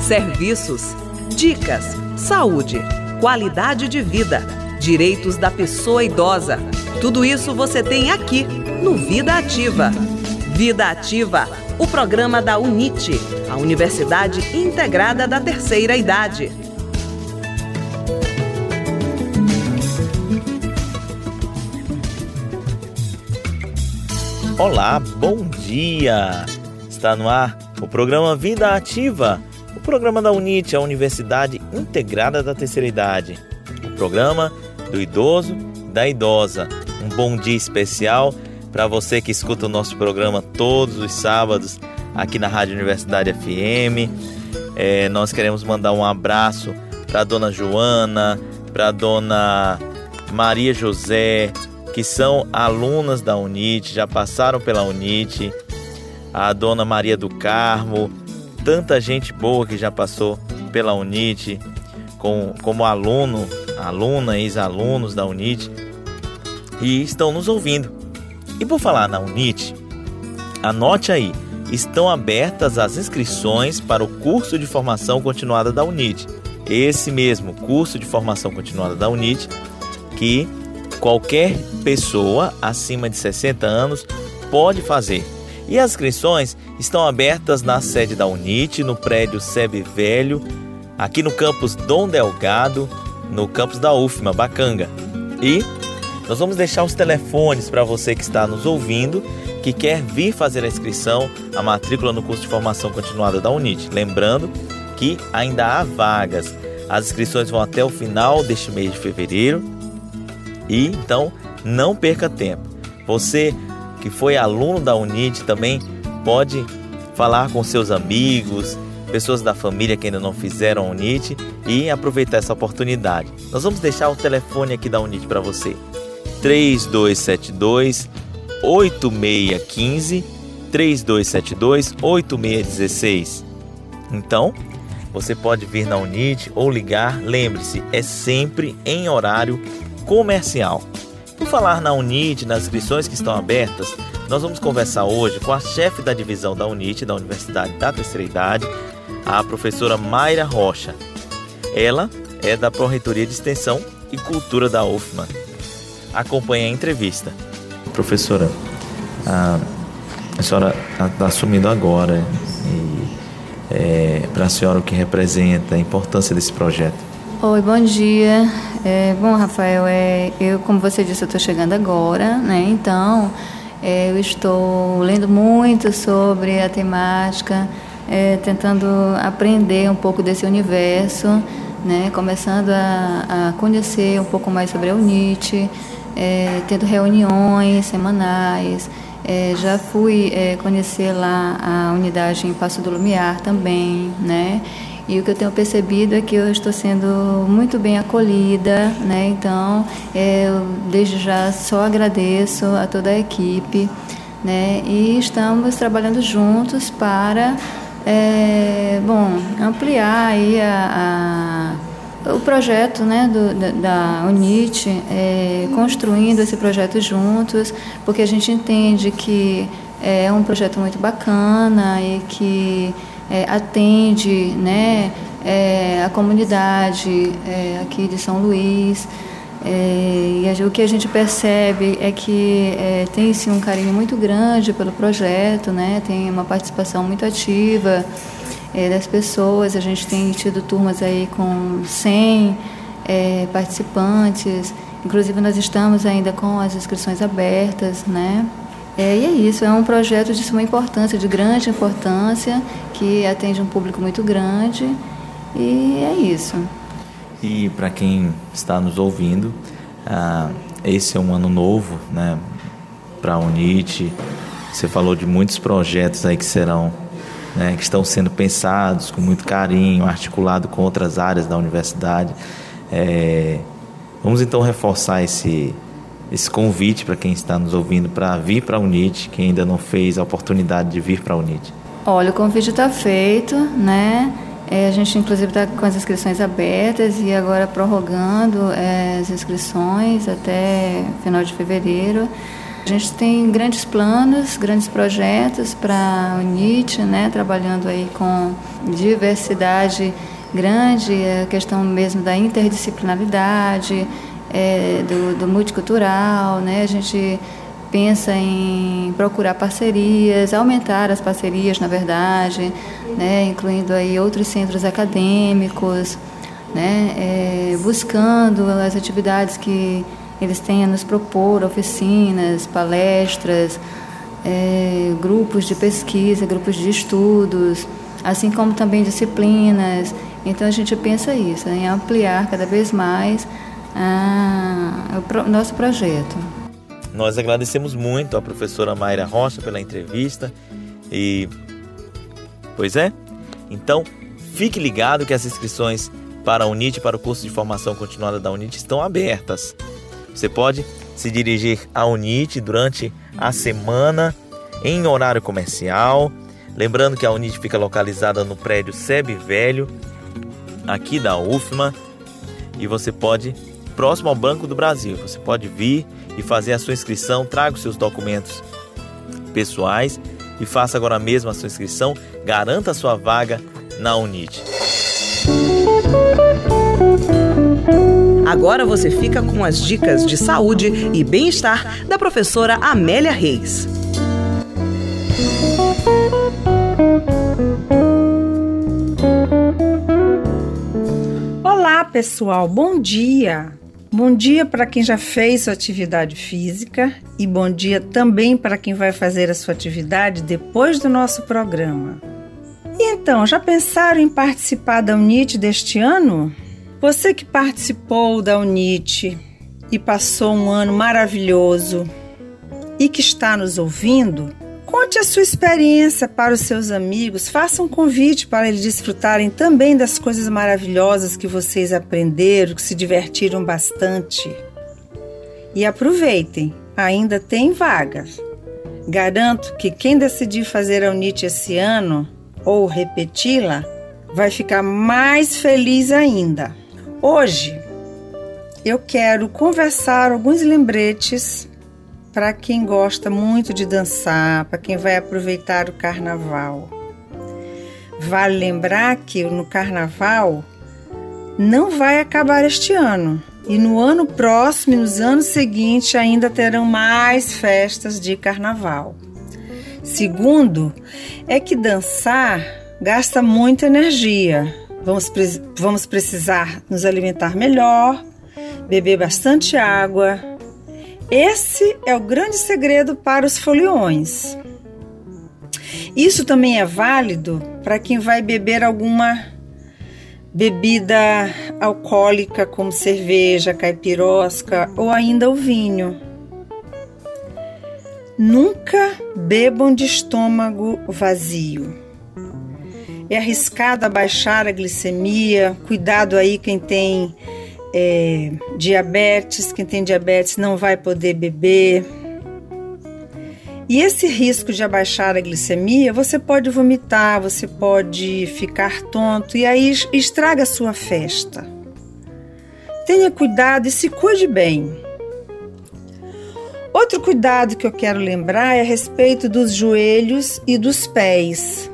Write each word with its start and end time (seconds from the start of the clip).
Serviços, 0.00 0.94
dicas, 1.34 1.96
saúde, 2.16 2.80
qualidade 3.20 3.88
de 3.88 4.02
vida, 4.02 4.40
direitos 4.78 5.36
da 5.36 5.50
pessoa 5.50 6.04
idosa. 6.04 6.58
Tudo 7.00 7.24
isso 7.24 7.54
você 7.54 7.82
tem 7.82 8.10
aqui 8.10 8.44
no 8.82 8.94
Vida 8.96 9.34
Ativa. 9.34 9.90
Vida 10.54 10.90
Ativa, 10.90 11.48
o 11.78 11.86
programa 11.86 12.40
da 12.40 12.58
UNIT, 12.58 13.18
a 13.50 13.56
Universidade 13.56 14.56
Integrada 14.56 15.26
da 15.26 15.40
Terceira 15.40 15.96
Idade. 15.96 16.52
Olá, 24.56 25.00
bom 25.00 25.48
dia! 25.48 26.46
Está 26.88 27.16
no 27.16 27.28
ar 27.28 27.63
o 27.84 27.86
programa 27.86 28.34
Vida 28.34 28.74
Ativa, 28.74 29.38
o 29.76 29.80
programa 29.80 30.22
da 30.22 30.32
UNIT, 30.32 30.74
a 30.74 30.80
Universidade 30.80 31.60
Integrada 31.70 32.42
da 32.42 32.54
Terceira 32.54 32.88
Idade. 32.88 33.38
O 33.84 33.90
programa 33.90 34.50
do 34.90 34.98
idoso 34.98 35.54
da 35.92 36.08
idosa. 36.08 36.66
Um 37.04 37.10
bom 37.14 37.36
dia 37.36 37.54
especial 37.54 38.34
para 38.72 38.86
você 38.86 39.20
que 39.20 39.30
escuta 39.30 39.66
o 39.66 39.68
nosso 39.68 39.98
programa 39.98 40.40
todos 40.40 40.96
os 40.96 41.12
sábados 41.12 41.78
aqui 42.14 42.38
na 42.38 42.48
Rádio 42.48 42.74
Universidade 42.74 43.34
FM. 43.34 44.10
É, 44.76 45.10
nós 45.10 45.30
queremos 45.30 45.62
mandar 45.62 45.92
um 45.92 46.02
abraço 46.02 46.74
para 47.06 47.22
dona 47.22 47.52
Joana, 47.52 48.40
para 48.72 48.92
dona 48.92 49.78
Maria 50.32 50.72
José, 50.72 51.52
que 51.92 52.02
são 52.02 52.48
alunas 52.50 53.20
da 53.20 53.36
UNIT, 53.36 53.92
já 53.92 54.06
passaram 54.06 54.58
pela 54.58 54.82
UNIT, 54.84 55.52
a 56.34 56.52
dona 56.52 56.84
Maria 56.84 57.16
do 57.16 57.28
Carmo, 57.28 58.10
tanta 58.64 59.00
gente 59.00 59.32
boa 59.32 59.64
que 59.66 59.78
já 59.78 59.90
passou 59.90 60.38
pela 60.72 60.92
UNIT, 60.92 61.58
com, 62.18 62.52
como 62.60 62.84
aluno, 62.84 63.48
aluna, 63.78 64.38
ex-alunos 64.38 65.14
da 65.14 65.24
UNIT, 65.24 65.70
e 66.82 67.00
estão 67.00 67.32
nos 67.32 67.46
ouvindo. 67.48 67.90
E 68.60 68.66
por 68.66 68.80
falar 68.80 69.08
na 69.08 69.20
UNIT, 69.20 69.74
anote 70.62 71.12
aí, 71.12 71.32
estão 71.70 72.10
abertas 72.10 72.76
as 72.76 72.96
inscrições 72.96 73.80
para 73.80 74.02
o 74.02 74.08
curso 74.08 74.58
de 74.58 74.66
formação 74.66 75.22
continuada 75.22 75.72
da 75.72 75.84
UNIT. 75.84 76.26
Esse 76.68 77.12
mesmo 77.12 77.54
curso 77.54 77.98
de 77.98 78.04
formação 78.04 78.50
continuada 78.50 78.96
da 78.96 79.08
UNIT, 79.08 79.48
que 80.18 80.48
Qualquer 81.04 81.54
pessoa 81.84 82.54
acima 82.62 83.10
de 83.10 83.16
60 83.18 83.66
anos 83.66 84.06
pode 84.50 84.80
fazer. 84.80 85.22
E 85.68 85.78
as 85.78 85.92
inscrições 85.92 86.56
estão 86.78 87.06
abertas 87.06 87.62
na 87.62 87.80
sede 87.80 88.14
da 88.14 88.26
UNIT, 88.26 88.84
no 88.84 88.94
prédio 88.94 89.40
SEB 89.40 89.82
Velho, 89.82 90.42
aqui 90.98 91.22
no 91.22 91.32
campus 91.32 91.74
Dom 91.74 92.08
Delgado, 92.08 92.88
no 93.30 93.48
campus 93.48 93.78
da 93.78 93.92
UFMA, 93.92 94.32
Bacanga. 94.32 94.88
E 95.42 95.64
nós 96.28 96.38
vamos 96.38 96.56
deixar 96.56 96.84
os 96.84 96.94
telefones 96.94 97.68
para 97.68 97.84
você 97.84 98.14
que 98.14 98.22
está 98.22 98.46
nos 98.46 98.66
ouvindo, 98.66 99.22
que 99.62 99.72
quer 99.72 100.02
vir 100.02 100.32
fazer 100.32 100.64
a 100.64 100.68
inscrição, 100.68 101.30
a 101.56 101.62
matrícula 101.62 102.12
no 102.12 102.22
curso 102.22 102.42
de 102.42 102.48
formação 102.48 102.90
continuada 102.90 103.40
da 103.40 103.50
UNIT. 103.50 103.88
Lembrando 103.92 104.50
que 104.96 105.18
ainda 105.32 105.66
há 105.66 105.84
vagas. 105.84 106.54
As 106.88 107.06
inscrições 107.06 107.50
vão 107.50 107.60
até 107.60 107.82
o 107.82 107.88
final 107.88 108.42
deste 108.42 108.70
mês 108.70 108.92
de 108.92 108.98
fevereiro 108.98 109.62
e 110.68 110.86
então 110.86 111.32
não 111.64 111.96
perca 111.96 112.28
tempo. 112.28 112.68
Você 113.06 113.54
que 114.04 114.10
foi 114.10 114.36
aluno 114.36 114.80
da 114.80 114.94
UNIT 114.94 115.44
também 115.44 115.80
pode 116.26 116.62
falar 117.14 117.50
com 117.50 117.64
seus 117.64 117.90
amigos, 117.90 118.76
pessoas 119.10 119.40
da 119.40 119.54
família 119.54 119.96
que 119.96 120.08
ainda 120.08 120.20
não 120.20 120.34
fizeram 120.34 120.86
a 120.86 120.90
UNIT 120.90 121.34
e 121.66 121.88
aproveitar 121.88 122.36
essa 122.36 122.52
oportunidade. 122.52 123.32
Nós 123.50 123.62
vamos 123.62 123.80
deixar 123.80 124.10
o 124.10 124.16
telefone 124.16 124.74
aqui 124.74 124.90
da 124.90 125.00
UNIT 125.00 125.26
para 125.26 125.40
você. 125.40 125.74
3272 126.42 128.10
8615 128.62 130.22
3272 130.70 131.94
8616. 132.02 133.42
Então, 134.12 134.52
você 135.14 135.34
pode 135.34 135.64
vir 135.64 135.86
na 135.86 135.96
UNIT 135.96 136.52
ou 136.54 136.70
ligar, 136.70 137.22
lembre-se, 137.22 137.82
é 137.90 138.02
sempre 138.02 138.76
em 138.84 139.08
horário 139.08 139.58
comercial. 140.04 140.82
Por 141.44 141.50
falar 141.50 141.82
na 141.82 141.92
UNIT, 141.92 142.46
nas 142.46 142.62
inscrições 142.62 143.06
que 143.06 143.12
estão 143.12 143.34
abertas, 143.34 143.94
nós 144.30 144.40
vamos 144.40 144.58
conversar 144.58 145.04
hoje 145.04 145.38
com 145.40 145.52
a 145.52 145.60
chefe 145.60 146.00
da 146.00 146.14
divisão 146.14 146.56
da 146.56 146.66
UNIT, 146.66 147.04
da 147.04 147.14
Universidade 147.14 147.74
da 147.74 147.92
Terceira 147.92 148.22
Idade, 148.22 148.66
a 149.26 149.44
professora 149.44 149.98
Mayra 149.98 150.44
Rocha. 150.44 150.94
Ela 151.76 152.08
é 152.42 152.56
da 152.56 152.70
Pró-Reitoria 152.70 153.26
de 153.26 153.32
Extensão 153.32 153.78
e 154.10 154.16
Cultura 154.16 154.70
da 154.70 154.86
UFMA. 154.86 155.28
Acompanhe 156.14 156.64
a 156.64 156.70
entrevista. 156.70 157.30
Professora, 157.92 158.50
a, 159.26 159.60
a 160.38 160.42
senhora 160.42 160.74
está 161.12 161.26
assumindo 161.26 161.68
agora 161.68 162.24
e 162.64 163.04
é, 163.70 164.28
para 164.32 164.46
a 164.46 164.48
senhora 164.48 164.78
o 164.78 164.82
que 164.82 164.94
representa 164.94 165.74
a 165.74 165.78
importância 165.78 166.34
desse 166.34 166.54
projeto? 166.54 166.96
Oi, 167.42 167.60
bom 167.60 167.84
dia. 167.84 168.50
É, 168.86 169.16
bom, 169.18 169.34
Rafael, 169.34 169.86
é, 169.86 170.30
eu, 170.38 170.58
como 170.58 170.78
você 170.78 171.02
disse, 171.02 171.22
eu 171.22 171.26
estou 171.26 171.40
chegando 171.40 171.72
agora, 171.72 172.36
né? 172.36 172.66
Então, 172.68 173.30
é, 173.82 174.10
eu 174.10 174.18
estou 174.18 174.98
lendo 174.98 175.26
muito 175.26 175.90
sobre 175.90 176.60
a 176.60 176.68
temática, 176.68 177.66
é, 178.06 178.36
tentando 178.36 178.86
aprender 179.22 179.90
um 179.90 179.94
pouco 179.94 180.22
desse 180.22 180.44
universo, 180.44 181.42
né? 181.82 182.10
Começando 182.12 182.68
a, 182.68 183.48
a 183.48 183.52
conhecer 183.58 184.20
um 184.20 184.24
pouco 184.24 184.50
mais 184.50 184.68
sobre 184.68 184.90
a 184.90 184.94
UNIT, 184.94 185.70
é, 186.14 186.60
tendo 186.68 186.84
reuniões 186.84 187.86
semanais. 187.86 188.90
É, 189.24 189.54
já 189.56 189.78
fui 189.78 190.30
é, 190.34 190.58
conhecer 190.62 191.10
lá 191.12 191.56
a 191.58 191.92
unidade 191.94 192.46
em 192.46 192.52
Passo 192.52 192.82
do 192.82 192.90
Lumiar 192.90 193.40
também, 193.40 194.12
né? 194.20 194.60
E 195.06 195.20
o 195.20 195.22
que 195.22 195.30
eu 195.30 195.34
tenho 195.34 195.50
percebido 195.50 196.14
é 196.14 196.22
que 196.22 196.34
eu 196.34 196.50
estou 196.50 196.72
sendo 196.72 197.46
muito 197.46 197.78
bem 197.78 197.98
acolhida, 197.98 198.88
né? 199.00 199.28
Então, 199.28 199.84
eu 200.14 200.66
desde 200.90 201.18
já 201.18 201.52
só 201.52 201.84
agradeço 201.84 202.64
a 202.64 202.86
toda 202.86 203.10
a 203.10 203.18
equipe, 203.18 203.88
né? 204.42 204.82
E 204.86 205.18
estamos 205.18 205.74
trabalhando 205.76 206.22
juntos 206.22 206.88
para, 206.88 207.54
é, 208.06 209.00
bom, 209.06 209.38
ampliar 209.60 210.28
aí 210.28 210.58
a, 210.58 211.76
a, 212.24 212.32
o 212.32 212.40
projeto, 212.40 213.02
né, 213.02 213.28
do, 213.30 213.54
da, 213.54 213.70
da 213.70 214.26
UNIT, 214.26 214.88
é, 215.10 215.68
construindo 215.74 216.40
esse 216.40 216.56
projeto 216.56 216.98
juntos, 216.98 217.74
porque 218.06 218.22
a 218.22 218.26
gente 218.26 218.50
entende 218.50 219.10
que 219.10 219.68
é 220.02 220.32
um 220.32 220.42
projeto 220.42 220.78
muito 220.78 220.98
bacana 220.98 222.00
e 222.00 222.20
que 222.28 222.94
é, 223.30 223.44
atende 223.48 224.54
né, 224.56 225.12
é, 225.44 226.02
a 226.04 226.08
comunidade 226.08 227.32
é, 227.46 227.80
aqui 227.82 228.08
de 228.08 228.18
São 228.18 228.38
Luís. 228.38 229.06
É, 229.64 230.54
e 230.58 230.64
o 230.64 230.70
que 230.70 230.82
a 230.82 230.86
gente 230.86 231.08
percebe 231.08 231.98
é 232.00 232.12
que 232.12 232.74
é, 232.78 233.06
tem 233.14 233.32
sim 233.32 233.50
um 233.50 233.60
carinho 233.60 233.92
muito 233.92 234.16
grande 234.16 234.72
pelo 234.72 234.92
projeto, 234.92 235.72
né? 235.72 236.02
tem 236.06 236.30
uma 236.30 236.44
participação 236.44 237.02
muito 237.02 237.24
ativa 237.24 238.04
é, 238.74 238.90
das 238.90 239.06
pessoas. 239.06 239.74
A 239.74 239.80
gente 239.80 240.06
tem 240.06 240.30
tido 240.32 240.60
turmas 240.62 241.02
aí 241.02 241.28
com 241.34 241.82
100 241.84 242.56
participantes, 243.52 244.72
inclusive 245.04 245.38
nós 245.38 245.58
estamos 245.58 246.06
ainda 246.06 246.32
com 246.32 246.58
as 246.58 246.74
inscrições 246.74 247.20
abertas, 247.20 248.04
né? 248.06 248.46
É, 248.96 249.16
e 249.16 249.24
é 249.24 249.30
isso, 249.30 249.64
é 249.64 249.72
um 249.72 249.82
projeto 249.82 250.32
de 250.32 250.42
suma 250.44 250.62
importância, 250.62 251.18
de 251.18 251.26
grande 251.26 251.68
importância, 251.68 252.62
que 252.92 253.26
atende 253.26 253.60
um 253.60 253.66
público 253.66 254.00
muito 254.00 254.22
grande, 254.22 254.88
e 255.56 255.98
é 256.04 256.12
isso. 256.14 256.56
E 257.42 257.68
para 257.70 257.90
quem 257.90 258.32
está 258.52 258.80
nos 258.80 258.96
ouvindo, 258.96 259.52
ah, 260.06 260.50
esse 260.84 261.16
é 261.16 261.20
um 261.20 261.34
ano 261.34 261.48
novo 261.48 261.98
né, 262.12 262.38
para 263.20 263.34
a 263.34 263.38
UNIT. 263.38 264.12
Você 264.72 264.86
falou 264.86 265.16
de 265.16 265.26
muitos 265.26 265.58
projetos 265.58 266.24
aí 266.24 266.36
que 266.36 266.44
serão, 266.44 266.92
né, 267.56 267.74
que 267.76 267.82
estão 267.82 268.04
sendo 268.04 268.30
pensados 268.30 269.10
com 269.10 269.20
muito 269.20 269.44
carinho, 269.44 270.04
articulado 270.04 270.68
com 270.68 270.82
outras 270.82 271.18
áreas 271.18 271.46
da 271.46 271.56
universidade. 271.56 272.34
É, 272.92 273.58
vamos 274.22 274.40
então 274.40 274.60
reforçar 274.60 275.22
esse, 275.22 275.74
esse 276.34 276.50
convite 276.50 277.04
para 277.04 277.14
quem 277.14 277.32
está 277.32 277.56
nos 277.58 277.72
ouvindo 277.74 278.08
para 278.08 278.36
vir 278.36 278.62
para 278.62 278.76
a 278.76 278.80
UNIT, 278.80 279.28
quem 279.30 279.46
ainda 279.46 279.64
não 279.64 279.78
fez 279.78 280.18
a 280.18 280.22
oportunidade 280.24 280.90
de 280.90 281.00
vir 281.00 281.20
para 281.20 281.34
a 281.34 281.36
UNIT? 281.36 281.72
Olha, 282.04 282.30
o 282.30 282.32
convite 282.32 282.70
está 282.70 282.88
feito, 282.90 283.54
né? 283.54 284.34
É, 284.68 284.88
a 284.88 284.90
gente, 284.90 285.16
inclusive, 285.16 285.48
está 285.48 285.66
com 285.66 285.86
as 285.86 285.94
inscrições 285.94 286.40
abertas 286.40 287.20
e 287.20 287.32
agora 287.32 287.68
prorrogando 287.68 288.72
é, 288.72 289.18
as 289.20 289.30
inscrições 289.30 290.28
até 290.28 291.04
final 291.22 291.44
de 291.44 291.52
fevereiro. 291.52 292.28
A 292.84 292.88
gente 292.88 293.12
tem 293.12 293.50
grandes 293.52 293.84
planos, 293.84 294.56
grandes 294.56 294.88
projetos 294.88 295.72
para 295.72 296.34
a 296.34 296.40
UNIT, 296.40 297.00
né, 297.02 297.30
trabalhando 297.32 297.86
aí 297.86 298.10
com 298.12 298.52
diversidade 298.92 300.12
grande, 300.52 301.12
a 301.42 301.46
questão 301.46 301.82
mesmo 301.82 302.22
da 302.22 302.36
interdisciplinaridade, 302.36 304.06
é, 304.54 305.02
do, 305.08 305.36
do 305.36 305.48
multicultural, 305.48 306.60
né, 306.60 306.82
a 306.82 306.86
gente 306.86 307.40
pensa 307.90 308.32
em 308.32 309.12
procurar 309.16 309.54
parcerias, 309.54 310.54
aumentar 310.54 311.10
as 311.10 311.20
parcerias, 311.20 311.80
na 311.80 311.88
verdade, 311.88 312.72
né, 313.18 313.46
incluindo 313.46 313.92
aí 313.92 314.18
outros 314.18 314.46
centros 314.46 314.84
acadêmicos, 314.84 316.16
né, 316.72 317.14
é, 317.16 317.76
buscando 317.82 318.68
as 318.70 318.94
atividades 318.94 319.56
que 319.56 320.04
eles 320.40 320.60
têm 320.60 320.84
a 320.84 320.86
nos 320.86 321.02
propor, 321.02 321.64
oficinas, 321.64 322.66
palestras, 322.66 323.80
é, 324.44 325.12
grupos 325.20 325.64
de 325.64 325.74
pesquisa, 325.74 326.46
grupos 326.46 326.76
de 326.76 326.90
estudos, 326.90 327.88
assim 328.22 328.50
como 328.50 328.72
também 328.74 329.02
disciplinas. 329.02 330.14
Então 330.44 330.66
a 330.66 330.70
gente 330.70 330.94
pensa 330.94 331.34
isso, 331.34 331.68
em 331.68 331.88
ampliar 331.88 332.48
cada 332.50 332.66
vez 332.66 332.92
mais 332.92 333.46
ah, 333.94 335.22
o 335.46 335.48
nosso 335.48 335.74
projeto. 335.74 336.36
Nós 337.12 337.38
agradecemos 337.38 337.94
muito 337.94 338.36
a 338.36 338.42
professora 338.42 338.94
Mayra 338.94 339.24
Rocha 339.24 339.62
pela 339.62 339.80
entrevista 339.80 340.52
e 341.10 341.48
pois 342.76 342.96
é. 342.96 343.12
Então, 343.70 344.04
fique 344.54 344.80
ligado 344.80 345.24
que 345.24 345.32
as 345.32 345.44
inscrições 345.44 346.10
para 346.44 346.64
a 346.64 346.66
UNIT, 346.66 347.00
para 347.00 347.16
o 347.16 347.18
curso 347.18 347.42
de 347.42 347.50
formação 347.50 347.94
continuada 347.94 348.38
da 348.38 348.50
UNIT 348.50 348.76
estão 348.76 349.00
abertas. 349.00 349.74
Você 350.34 350.48
pode 350.48 350.84
se 351.16 351.30
dirigir 351.30 351.88
à 351.94 352.04
UNIT 352.04 352.60
durante 352.60 353.12
a 353.38 353.52
semana 353.52 354.34
em 354.82 355.06
horário 355.06 355.40
comercial. 355.40 356.32
Lembrando 356.76 357.16
que 357.16 357.24
a 357.24 357.30
UNIT 357.30 357.58
fica 357.60 357.78
localizada 357.78 358.44
no 358.44 358.56
prédio 358.56 358.92
SEB 358.92 359.34
Velho, 359.36 359.88
aqui 360.86 361.20
da 361.20 361.38
UFMA, 361.38 361.94
e 362.78 362.86
você 362.88 363.12
pode 363.12 363.54
próximo 363.96 364.28
ao 364.28 364.34
Banco 364.34 364.66
do 364.66 364.74
Brasil. 364.74 365.16
Você 365.16 365.38
pode 365.38 365.68
vir 365.68 366.06
e 366.36 366.42
fazer 366.42 366.72
a 366.72 366.78
sua 366.78 366.92
inscrição, 366.92 367.44
traga 367.44 367.76
os 367.76 367.82
seus 367.82 367.96
documentos 367.96 368.62
pessoais 369.52 370.20
e 370.60 370.66
faça 370.66 370.96
agora 370.96 371.18
mesmo 371.18 371.50
a 371.50 371.54
sua 371.54 371.66
inscrição, 371.66 372.14
garanta 372.44 372.90
a 372.90 372.94
sua 372.94 373.14
vaga 373.16 373.60
na 373.98 374.16
Unite. 374.16 374.62
Agora 378.46 378.86
você 378.86 379.10
fica 379.10 379.42
com 379.42 379.64
as 379.64 379.80
dicas 379.80 380.24
de 380.26 380.36
saúde 380.36 380.86
e 381.12 381.24
bem-estar 381.24 382.06
da 382.06 382.18
professora 382.18 382.74
Amélia 382.76 383.32
Reis. 383.32 383.88
Olá, 391.64 392.04
pessoal, 392.04 392.68
bom 392.68 393.00
dia! 393.00 393.83
Bom 394.14 394.32
dia 394.32 394.64
para 394.64 394.86
quem 394.86 395.02
já 395.02 395.18
fez 395.18 395.62
sua 395.62 395.72
atividade 395.72 396.36
física 396.36 397.12
e 397.36 397.48
bom 397.48 397.68
dia 397.68 398.00
também 398.00 398.56
para 398.56 398.78
quem 398.78 398.94
vai 398.94 399.10
fazer 399.10 399.50
a 399.50 399.54
sua 399.54 399.74
atividade 399.74 400.40
depois 400.40 401.00
do 401.00 401.08
nosso 401.08 401.42
programa. 401.42 402.22
E 402.96 403.12
então, 403.12 403.44
já 403.44 403.58
pensaram 403.58 404.20
em 404.20 404.28
participar 404.28 405.00
da 405.00 405.16
UNIT 405.16 405.58
deste 405.58 405.98
ano? 405.98 406.54
Você 407.00 407.34
que 407.34 407.44
participou 407.44 408.40
da 408.40 408.56
UNIT 408.56 409.36
e 409.90 409.98
passou 409.98 410.54
um 410.54 410.70
ano 410.70 410.92
maravilhoso 410.92 412.08
e 413.00 413.08
que 413.08 413.20
está 413.20 413.56
nos 413.56 413.78
ouvindo, 413.78 414.54
Conte 414.94 415.18
a 415.18 415.24
sua 415.24 415.42
experiência 415.42 416.28
para 416.28 416.54
os 416.54 416.60
seus 416.60 416.92
amigos, 416.92 417.48
faça 417.48 417.82
um 417.82 417.88
convite 417.88 418.46
para 418.46 418.68
eles 418.68 418.80
desfrutarem 418.80 419.50
também 419.50 419.96
das 419.96 420.20
coisas 420.20 420.48
maravilhosas 420.48 421.36
que 421.36 421.48
vocês 421.48 421.92
aprenderam, 421.92 422.76
que 422.76 422.80
se 422.80 422.94
divertiram 422.94 423.64
bastante. 423.64 424.48
E 425.74 425.84
aproveitem, 425.84 426.72
ainda 426.96 427.40
tem 427.40 427.72
vagas. 427.72 428.40
Garanto 429.08 429.74
que 429.78 429.90
quem 429.90 430.16
decidir 430.16 430.64
fazer 430.64 431.02
a 431.02 431.10
UNIT 431.10 431.44
esse 431.44 431.76
ano 431.76 432.28
ou 432.64 432.86
repeti-la 432.86 433.84
vai 434.32 434.48
ficar 434.48 434.80
mais 434.80 435.56
feliz 435.56 436.12
ainda. 436.12 436.72
Hoje 437.20 437.76
eu 438.84 439.00
quero 439.00 439.48
conversar 439.48 440.30
alguns 440.30 440.62
lembretes 440.62 441.68
para 442.34 442.52
quem 442.52 442.84
gosta 442.84 443.30
muito 443.30 443.72
de 443.72 443.86
dançar, 443.86 444.64
para 444.64 444.76
quem 444.76 444.96
vai 444.96 445.16
aproveitar 445.16 445.88
o 445.88 445.92
carnaval. 445.92 446.90
Vale 448.18 448.56
lembrar 448.58 449.16
que 449.16 449.44
no 449.44 449.64
carnaval 449.64 450.64
não 451.56 451.96
vai 451.96 452.18
acabar 452.18 452.64
este 452.64 452.92
ano. 452.92 453.40
E 453.68 453.78
no 453.78 454.00
ano 454.00 454.26
próximo, 454.26 454.96
nos 454.96 455.20
anos 455.20 455.46
seguintes, 455.46 456.14
ainda 456.16 456.50
terão 456.50 456.84
mais 456.84 457.54
festas 457.54 458.20
de 458.20 458.36
carnaval. 458.36 459.14
Segundo, 460.02 460.92
é 461.46 461.60
que 461.60 461.76
dançar 461.76 462.60
gasta 463.00 463.40
muita 463.40 463.86
energia. 463.86 464.74
Vamos, 465.02 465.30
vamos 465.78 466.04
precisar 466.04 466.82
nos 466.90 467.04
alimentar 467.04 467.56
melhor, 467.56 468.22
beber 468.88 469.18
bastante 469.18 469.76
água, 469.76 470.53
esse 471.30 471.96
é 472.06 472.14
o 472.14 472.20
grande 472.20 472.56
segredo 472.56 473.16
para 473.16 473.46
os 473.46 473.58
foliões. 473.58 474.56
Isso 476.16 476.44
também 476.44 476.80
é 476.80 476.84
válido 476.84 477.62
para 477.82 477.98
quem 477.98 478.18
vai 478.18 478.40
beber 478.42 478.84
alguma 478.84 479.46
bebida 480.52 481.16
alcoólica, 481.80 482.64
como 482.64 482.92
cerveja, 482.92 483.74
caipirosca 483.74 484.88
ou 484.96 485.10
ainda 485.10 485.50
o 485.50 485.54
vinho. 485.54 486.20
Nunca 488.38 489.12
bebam 489.36 489.94
de 489.94 490.04
estômago 490.04 491.00
vazio. 491.08 492.02
É 493.28 493.38
arriscado 493.38 494.04
abaixar 494.04 494.66
a 494.66 494.72
glicemia, 494.72 495.76
cuidado 495.86 496.36
aí 496.36 496.58
quem 496.58 496.78
tem 496.78 497.34
é, 497.96 498.50
diabetes, 498.76 499.72
quem 499.72 499.86
tem 499.86 500.02
diabetes 500.02 500.56
não 500.56 500.76
vai 500.76 500.96
poder 500.96 501.34
beber. 501.34 502.04
E 503.88 504.00
esse 504.02 504.26
risco 504.26 504.72
de 504.72 504.82
abaixar 504.82 505.36
a 505.36 505.40
glicemia, 505.40 506.12
você 506.12 506.38
pode 506.38 506.70
vomitar, 506.70 507.40
você 507.40 507.68
pode 507.68 508.46
ficar 508.46 509.00
tonto 509.02 509.56
e 509.56 509.64
aí 509.64 509.92
estraga 510.12 510.64
a 510.64 510.66
sua 510.66 510.92
festa. 510.92 511.64
Tenha 513.06 513.30
cuidado 513.30 513.86
e 513.86 513.90
se 513.90 514.08
cuide 514.08 514.48
bem. 514.48 514.90
Outro 516.92 517.20
cuidado 517.20 517.76
que 517.76 517.86
eu 517.86 517.92
quero 517.92 518.18
lembrar 518.18 518.74
é 518.74 518.80
a 518.80 518.84
respeito 518.84 519.48
dos 519.48 519.72
joelhos 519.72 520.60
e 520.66 520.78
dos 520.78 521.06
pés, 521.06 521.90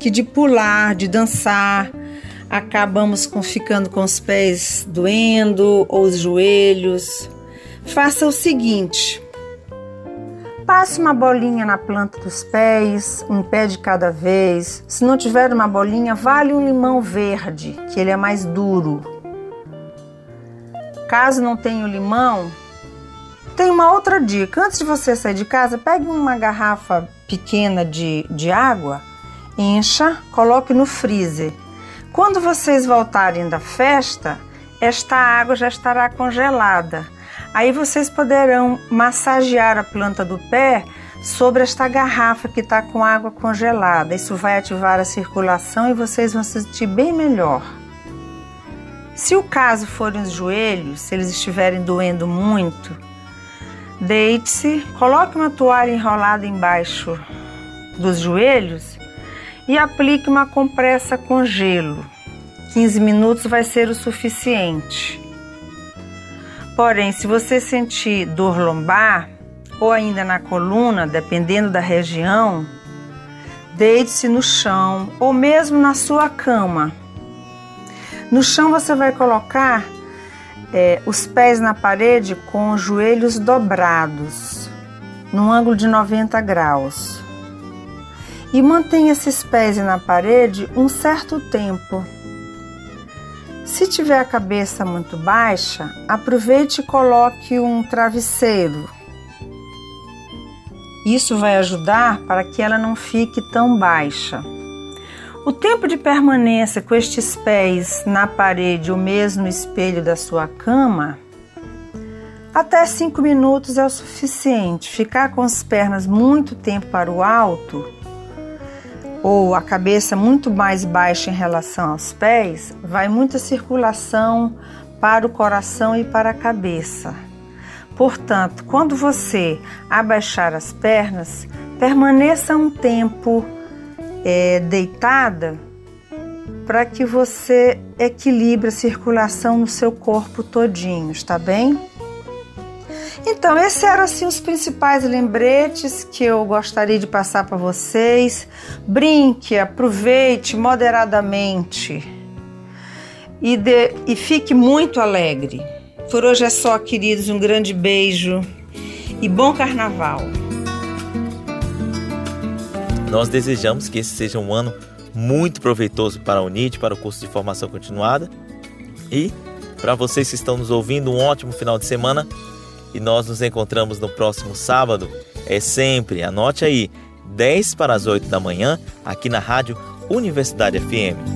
que 0.00 0.10
de 0.10 0.22
pular, 0.22 0.94
de 0.94 1.06
dançar, 1.06 1.92
acabamos 2.48 3.26
com, 3.26 3.42
ficando 3.42 3.90
com 3.90 4.02
os 4.02 4.20
pés 4.20 4.86
doendo 4.88 5.86
ou 5.88 6.02
os 6.02 6.18
joelhos. 6.18 7.28
Faça 7.84 8.26
o 8.26 8.32
seguinte: 8.32 9.22
passe 10.66 11.00
uma 11.00 11.12
bolinha 11.12 11.64
na 11.64 11.76
planta 11.76 12.18
dos 12.20 12.44
pés, 12.44 13.24
um 13.28 13.42
pé 13.42 13.66
de 13.66 13.78
cada 13.78 14.10
vez. 14.10 14.84
Se 14.86 15.04
não 15.04 15.16
tiver 15.16 15.52
uma 15.52 15.68
bolinha, 15.68 16.14
vale 16.14 16.52
um 16.52 16.64
limão 16.64 17.00
verde, 17.00 17.76
que 17.92 18.00
ele 18.00 18.10
é 18.10 18.16
mais 18.16 18.44
duro. 18.44 19.02
Caso 21.08 21.42
não 21.42 21.56
tenha 21.56 21.84
o 21.84 21.88
limão, 21.88 22.50
tem 23.56 23.70
uma 23.70 23.92
outra 23.92 24.20
dica. 24.20 24.64
Antes 24.64 24.78
de 24.78 24.84
você 24.84 25.14
sair 25.14 25.34
de 25.34 25.44
casa, 25.44 25.78
pegue 25.78 26.06
uma 26.06 26.36
garrafa 26.36 27.08
pequena 27.28 27.84
de, 27.84 28.26
de 28.30 28.50
água, 28.50 29.00
encha, 29.56 30.18
coloque 30.32 30.72
no 30.72 30.86
freezer 30.86 31.52
quando 32.14 32.40
vocês 32.40 32.86
voltarem 32.86 33.48
da 33.48 33.58
festa, 33.58 34.38
esta 34.80 35.16
água 35.16 35.56
já 35.56 35.66
estará 35.66 36.08
congelada. 36.08 37.04
Aí 37.52 37.72
vocês 37.72 38.08
poderão 38.08 38.78
massagear 38.88 39.76
a 39.76 39.82
planta 39.82 40.24
do 40.24 40.38
pé 40.48 40.84
sobre 41.24 41.64
esta 41.64 41.88
garrafa 41.88 42.46
que 42.46 42.60
está 42.60 42.80
com 42.82 43.02
água 43.02 43.32
congelada. 43.32 44.14
Isso 44.14 44.36
vai 44.36 44.56
ativar 44.56 45.00
a 45.00 45.04
circulação 45.04 45.90
e 45.90 45.92
vocês 45.92 46.32
vão 46.32 46.44
se 46.44 46.62
sentir 46.62 46.86
bem 46.86 47.12
melhor. 47.12 47.62
Se 49.16 49.34
o 49.34 49.42
caso 49.42 49.84
forem 49.84 50.22
os 50.22 50.30
joelhos, 50.30 51.00
se 51.00 51.16
eles 51.16 51.28
estiverem 51.28 51.82
doendo 51.82 52.28
muito, 52.28 52.96
deite-se, 54.00 54.86
coloque 55.00 55.34
uma 55.34 55.50
toalha 55.50 55.90
enrolada 55.90 56.46
embaixo 56.46 57.18
dos 57.98 58.20
joelhos 58.20 59.02
e 59.66 59.78
aplique 59.78 60.28
uma 60.28 60.46
compressa 60.46 61.16
com 61.16 61.44
gelo. 61.44 62.04
15 62.72 63.00
minutos 63.00 63.46
vai 63.46 63.64
ser 63.64 63.88
o 63.88 63.94
suficiente. 63.94 65.20
Porém, 66.76 67.12
se 67.12 67.26
você 67.26 67.60
sentir 67.60 68.26
dor 68.26 68.58
lombar, 68.58 69.28
ou 69.80 69.92
ainda 69.92 70.24
na 70.24 70.38
coluna, 70.38 71.06
dependendo 71.06 71.70
da 71.70 71.80
região, 71.80 72.66
deite-se 73.76 74.28
no 74.28 74.42
chão 74.42 75.08
ou 75.18 75.32
mesmo 75.32 75.78
na 75.78 75.94
sua 75.94 76.28
cama. 76.28 76.92
No 78.30 78.42
chão 78.42 78.70
você 78.70 78.94
vai 78.94 79.12
colocar 79.12 79.84
é, 80.72 81.00
os 81.06 81.26
pés 81.26 81.60
na 81.60 81.74
parede 81.74 82.34
com 82.50 82.70
os 82.72 82.80
joelhos 82.80 83.38
dobrados, 83.38 84.68
num 85.32 85.52
ângulo 85.52 85.76
de 85.76 85.86
90 85.86 86.40
graus. 86.40 87.23
E 88.54 88.62
mantenha 88.62 89.12
esses 89.12 89.42
pés 89.42 89.76
na 89.76 89.98
parede 89.98 90.66
um 90.74 90.88
certo 90.88 91.38
tempo. 91.50 92.02
Se 93.66 93.86
tiver 93.86 94.18
a 94.18 94.24
cabeça 94.24 94.82
muito 94.82 95.18
baixa, 95.18 95.90
aproveite 96.08 96.80
e 96.80 96.84
coloque 96.84 97.60
um 97.60 97.82
travesseiro 97.82 98.88
isso 101.04 101.36
vai 101.36 101.56
ajudar 101.56 102.20
para 102.20 102.42
que 102.42 102.62
ela 102.62 102.78
não 102.78 102.96
fique 102.96 103.42
tão 103.50 103.78
baixa. 103.78 104.42
O 105.44 105.52
tempo 105.52 105.86
de 105.86 105.98
permanência 105.98 106.80
com 106.80 106.94
estes 106.94 107.36
pés 107.36 108.02
na 108.06 108.26
parede 108.26 108.90
ou 108.90 108.96
mesmo 108.96 109.42
no 109.42 109.48
espelho 109.48 110.02
da 110.02 110.16
sua 110.16 110.48
cama, 110.48 111.18
até 112.54 112.86
5 112.86 113.20
minutos 113.20 113.76
é 113.76 113.84
o 113.84 113.90
suficiente. 113.90 114.88
Ficar 114.88 115.32
com 115.32 115.42
as 115.42 115.62
pernas 115.62 116.06
muito 116.06 116.54
tempo 116.54 116.86
para 116.86 117.10
o 117.10 117.22
alto 117.22 117.84
ou 119.24 119.54
a 119.54 119.62
cabeça 119.62 120.14
muito 120.14 120.50
mais 120.50 120.84
baixa 120.84 121.30
em 121.30 121.34
relação 121.34 121.92
aos 121.92 122.12
pés, 122.12 122.74
vai 122.82 123.08
muita 123.08 123.38
circulação 123.38 124.54
para 125.00 125.26
o 125.26 125.30
coração 125.30 125.96
e 125.96 126.04
para 126.04 126.28
a 126.28 126.34
cabeça. 126.34 127.14
Portanto, 127.96 128.64
quando 128.64 128.94
você 128.94 129.58
abaixar 129.88 130.52
as 130.52 130.74
pernas, 130.74 131.48
permaneça 131.78 132.54
um 132.54 132.68
tempo 132.68 133.42
é, 134.22 134.60
deitada 134.60 135.58
para 136.66 136.84
que 136.84 137.06
você 137.06 137.80
equilibre 137.98 138.68
a 138.68 138.72
circulação 138.72 139.56
no 139.56 139.66
seu 139.66 139.90
corpo 139.90 140.42
todinho, 140.42 141.10
está 141.10 141.38
bem? 141.38 141.80
Então, 143.26 143.56
esses 143.58 143.82
eram 143.82 144.04
assim 144.04 144.26
os 144.26 144.38
principais 144.38 145.02
lembretes 145.02 146.04
que 146.04 146.24
eu 146.24 146.44
gostaria 146.44 146.98
de 146.98 147.06
passar 147.06 147.46
para 147.46 147.56
vocês. 147.56 148.46
Brinque, 148.86 149.58
aproveite 149.58 150.56
moderadamente 150.56 152.06
e, 153.40 153.56
de, 153.56 153.94
e 154.06 154.14
fique 154.14 154.52
muito 154.54 155.00
alegre. 155.00 155.62
Por 156.10 156.24
hoje 156.24 156.44
é 156.44 156.50
só, 156.50 156.78
queridos. 156.78 157.28
Um 157.28 157.38
grande 157.38 157.72
beijo 157.72 158.40
e 159.20 159.28
bom 159.28 159.54
carnaval. 159.54 160.20
Nós 163.10 163.28
desejamos 163.28 163.88
que 163.88 164.00
esse 164.00 164.10
seja 164.10 164.38
um 164.38 164.52
ano 164.52 164.72
muito 165.14 165.60
proveitoso 165.60 166.20
para 166.20 166.40
a 166.40 166.42
UNIT, 166.42 166.78
para 166.78 166.94
o 166.94 166.96
curso 166.96 167.20
de 167.20 167.28
formação 167.28 167.68
continuada. 167.68 168.28
E 169.10 169.32
para 169.80 169.94
vocês 169.94 170.28
que 170.28 170.34
estão 170.34 170.56
nos 170.56 170.70
ouvindo, 170.70 171.10
um 171.10 171.18
ótimo 171.18 171.52
final 171.52 171.78
de 171.78 171.86
semana. 171.86 172.26
E 172.94 173.00
nós 173.00 173.26
nos 173.28 173.42
encontramos 173.42 173.98
no 173.98 174.08
próximo 174.08 174.54
sábado. 174.54 175.10
É 175.46 175.60
sempre, 175.60 176.22
anote 176.22 176.64
aí, 176.64 176.90
10 177.34 177.74
para 177.74 177.92
as 177.92 178.06
8 178.06 178.28
da 178.28 178.38
manhã, 178.38 178.78
aqui 179.04 179.28
na 179.28 179.40
Rádio 179.40 179.76
Universidade 180.08 180.78
FM. 180.78 181.33